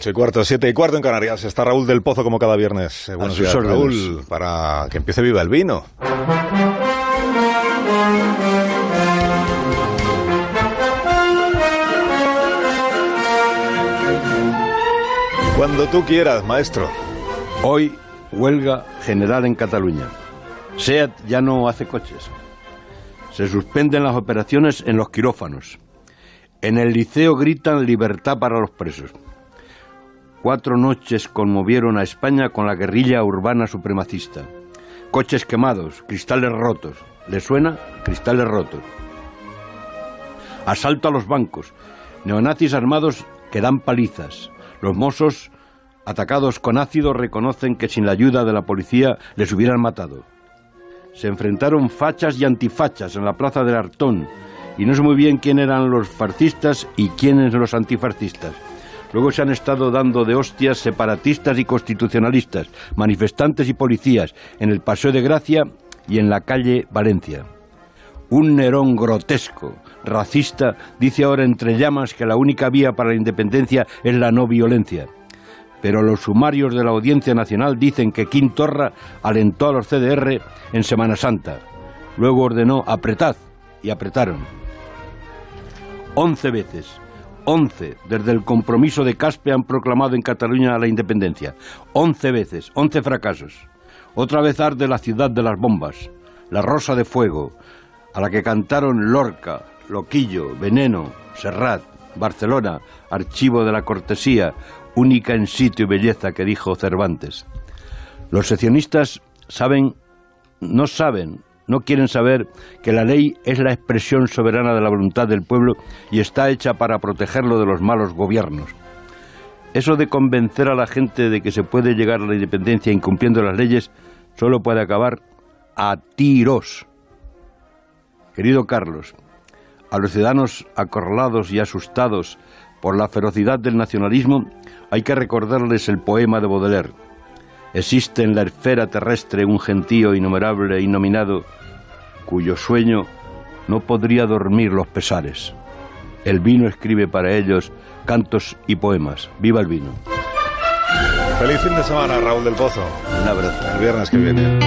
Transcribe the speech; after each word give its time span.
Ocho 0.00 0.08
y 0.08 0.12
cuarto, 0.14 0.44
siete 0.46 0.66
y 0.66 0.72
cuarto 0.72 0.96
en 0.96 1.02
Canarias. 1.02 1.44
Está 1.44 1.62
Raúl 1.62 1.86
del 1.86 2.00
Pozo 2.00 2.24
como 2.24 2.38
cada 2.38 2.56
viernes. 2.56 3.10
Eh, 3.10 3.16
buenos 3.16 3.36
días. 3.36 3.52
Raúl, 3.52 4.24
para 4.26 4.86
que 4.90 4.96
empiece 4.96 5.20
viva 5.20 5.42
el 5.42 5.50
vino. 5.50 5.84
Cuando 15.58 15.84
tú 15.88 16.02
quieras, 16.06 16.46
maestro. 16.46 16.88
Hoy, 17.62 17.94
huelga 18.32 18.86
general 19.02 19.44
en 19.44 19.54
Cataluña. 19.54 20.06
SEAT 20.78 21.10
ya 21.28 21.42
no 21.42 21.68
hace 21.68 21.84
coches. 21.84 22.30
Se 23.34 23.48
suspenden 23.48 24.04
las 24.04 24.16
operaciones 24.16 24.82
en 24.86 24.96
los 24.96 25.10
quirófanos. 25.10 25.78
En 26.62 26.78
el 26.78 26.94
liceo 26.94 27.36
gritan 27.36 27.84
libertad 27.84 28.38
para 28.38 28.58
los 28.60 28.70
presos. 28.70 29.12
Cuatro 30.42 30.78
noches 30.78 31.28
conmovieron 31.28 31.98
a 31.98 32.02
España 32.02 32.48
con 32.48 32.66
la 32.66 32.74
guerrilla 32.74 33.22
urbana 33.22 33.66
supremacista. 33.66 34.46
Coches 35.10 35.44
quemados, 35.44 36.02
cristales 36.08 36.50
rotos. 36.50 36.96
¿Le 37.28 37.40
suena? 37.40 37.78
Cristales 38.04 38.48
rotos. 38.48 38.80
Asalto 40.64 41.08
a 41.08 41.10
los 41.10 41.26
bancos. 41.26 41.74
Neonazis 42.24 42.72
armados 42.72 43.26
que 43.52 43.60
dan 43.60 43.80
palizas. 43.80 44.50
Los 44.80 44.96
mozos, 44.96 45.50
atacados 46.06 46.58
con 46.58 46.78
ácido, 46.78 47.12
reconocen 47.12 47.76
que 47.76 47.88
sin 47.88 48.06
la 48.06 48.12
ayuda 48.12 48.42
de 48.44 48.54
la 48.54 48.62
policía 48.62 49.18
les 49.36 49.52
hubieran 49.52 49.82
matado. 49.82 50.24
Se 51.12 51.28
enfrentaron 51.28 51.90
fachas 51.90 52.40
y 52.40 52.46
antifachas 52.46 53.14
en 53.14 53.26
la 53.26 53.34
plaza 53.34 53.62
del 53.62 53.76
Artón 53.76 54.26
y 54.78 54.86
no 54.86 54.94
sé 54.94 55.02
muy 55.02 55.16
bien 55.16 55.36
quién 55.36 55.58
eran 55.58 55.90
los 55.90 56.08
fascistas 56.08 56.88
y 56.96 57.10
quiénes 57.10 57.52
los 57.52 57.74
antifascistas. 57.74 58.69
Luego 59.12 59.32
se 59.32 59.42
han 59.42 59.50
estado 59.50 59.90
dando 59.90 60.24
de 60.24 60.34
hostias 60.34 60.78
separatistas 60.78 61.58
y 61.58 61.64
constitucionalistas, 61.64 62.68
manifestantes 62.96 63.68
y 63.68 63.74
policías 63.74 64.34
en 64.58 64.70
el 64.70 64.80
Paseo 64.80 65.10
de 65.12 65.22
Gracia 65.22 65.64
y 66.08 66.18
en 66.18 66.30
la 66.30 66.40
calle 66.40 66.86
Valencia. 66.90 67.44
Un 68.30 68.54
Nerón 68.54 68.94
grotesco, 68.94 69.74
racista, 70.04 70.76
dice 71.00 71.24
ahora 71.24 71.44
entre 71.44 71.76
llamas 71.76 72.14
que 72.14 72.26
la 72.26 72.36
única 72.36 72.70
vía 72.70 72.92
para 72.92 73.10
la 73.10 73.16
independencia 73.16 73.86
es 74.04 74.14
la 74.14 74.30
no 74.30 74.46
violencia. 74.46 75.06
Pero 75.82 76.02
los 76.02 76.20
sumarios 76.20 76.74
de 76.74 76.84
la 76.84 76.90
Audiencia 76.90 77.34
Nacional 77.34 77.78
dicen 77.78 78.12
que 78.12 78.26
Quim 78.26 78.50
Torra 78.50 78.92
alentó 79.22 79.68
a 79.68 79.72
los 79.72 79.88
CDR 79.88 80.40
en 80.72 80.84
Semana 80.84 81.16
Santa. 81.16 81.58
Luego 82.16 82.42
ordenó 82.42 82.84
apretad 82.86 83.34
y 83.82 83.90
apretaron. 83.90 84.38
Once 86.14 86.50
veces, 86.50 87.00
once 87.52 87.96
desde 88.08 88.30
el 88.30 88.44
compromiso 88.44 89.02
de 89.02 89.16
Caspe 89.16 89.50
han 89.50 89.64
proclamado 89.64 90.14
en 90.14 90.22
Cataluña 90.22 90.78
la 90.78 90.86
independencia. 90.86 91.56
Once 91.92 92.30
veces, 92.30 92.70
once 92.74 93.02
fracasos. 93.02 93.66
Otra 94.14 94.40
vez 94.40 94.60
arde 94.60 94.86
la 94.86 94.98
ciudad 94.98 95.32
de 95.32 95.42
las 95.42 95.58
bombas, 95.58 96.10
la 96.50 96.62
rosa 96.62 96.94
de 96.94 97.04
fuego, 97.04 97.50
a 98.14 98.20
la 98.20 98.30
que 98.30 98.44
cantaron 98.44 99.10
Lorca, 99.10 99.64
Loquillo, 99.88 100.56
Veneno, 100.60 101.12
Serrat, 101.34 101.82
Barcelona, 102.14 102.80
Archivo 103.10 103.64
de 103.64 103.72
la 103.72 103.82
Cortesía, 103.82 104.54
única 104.94 105.34
en 105.34 105.48
sitio 105.48 105.86
y 105.86 105.88
belleza 105.88 106.30
que 106.30 106.44
dijo 106.44 106.76
Cervantes. 106.76 107.46
Los 108.30 108.46
seccionistas 108.46 109.22
saben, 109.48 109.96
no 110.60 110.86
saben, 110.86 111.42
no 111.70 111.82
quieren 111.82 112.08
saber 112.08 112.48
que 112.82 112.92
la 112.92 113.04
ley 113.04 113.36
es 113.44 113.60
la 113.60 113.72
expresión 113.72 114.26
soberana 114.26 114.74
de 114.74 114.80
la 114.80 114.88
voluntad 114.88 115.28
del 115.28 115.42
pueblo 115.42 115.74
y 116.10 116.18
está 116.18 116.50
hecha 116.50 116.74
para 116.74 116.98
protegerlo 116.98 117.60
de 117.60 117.66
los 117.66 117.80
malos 117.80 118.12
gobiernos. 118.12 118.74
Eso 119.72 119.94
de 119.94 120.08
convencer 120.08 120.68
a 120.68 120.74
la 120.74 120.88
gente 120.88 121.30
de 121.30 121.40
que 121.40 121.52
se 121.52 121.62
puede 121.62 121.94
llegar 121.94 122.22
a 122.22 122.26
la 122.26 122.34
independencia 122.34 122.92
incumpliendo 122.92 123.40
las 123.40 123.56
leyes 123.56 123.92
solo 124.34 124.58
puede 124.58 124.80
acabar 124.80 125.20
a 125.76 125.96
tiros. 126.16 126.88
Querido 128.34 128.64
Carlos, 128.64 129.14
a 129.92 129.98
los 129.98 130.10
ciudadanos 130.10 130.66
acorralados 130.74 131.52
y 131.52 131.60
asustados 131.60 132.36
por 132.82 132.98
la 132.98 133.06
ferocidad 133.06 133.60
del 133.60 133.76
nacionalismo 133.76 134.50
hay 134.90 135.02
que 135.02 135.14
recordarles 135.14 135.88
el 135.88 136.00
poema 136.00 136.40
de 136.40 136.48
Baudelaire. 136.48 136.90
Existe 137.72 138.22
en 138.22 138.34
la 138.34 138.42
esfera 138.42 138.88
terrestre 138.88 139.44
un 139.44 139.60
gentío 139.60 140.14
innumerable 140.14 140.76
e 140.76 140.80
innominado 140.80 141.44
cuyo 142.24 142.56
sueño 142.56 143.06
no 143.68 143.80
podría 143.80 144.26
dormir 144.26 144.72
los 144.72 144.86
pesares. 144.86 145.54
El 146.24 146.40
vino 146.40 146.68
escribe 146.68 147.08
para 147.08 147.32
ellos 147.32 147.72
cantos 148.04 148.56
y 148.66 148.76
poemas. 148.76 149.30
¡Viva 149.38 149.60
el 149.60 149.66
vino! 149.66 149.92
Feliz 151.38 151.60
fin 151.60 151.74
de 151.74 151.82
semana, 151.82 152.18
Raúl 152.20 152.44
del 152.44 152.54
Pozo. 152.54 152.84
Un 153.22 153.28
abrazo. 153.28 153.74
El 153.74 153.80
viernes 153.80 154.10
que 154.10 154.16
viene. 154.18 154.60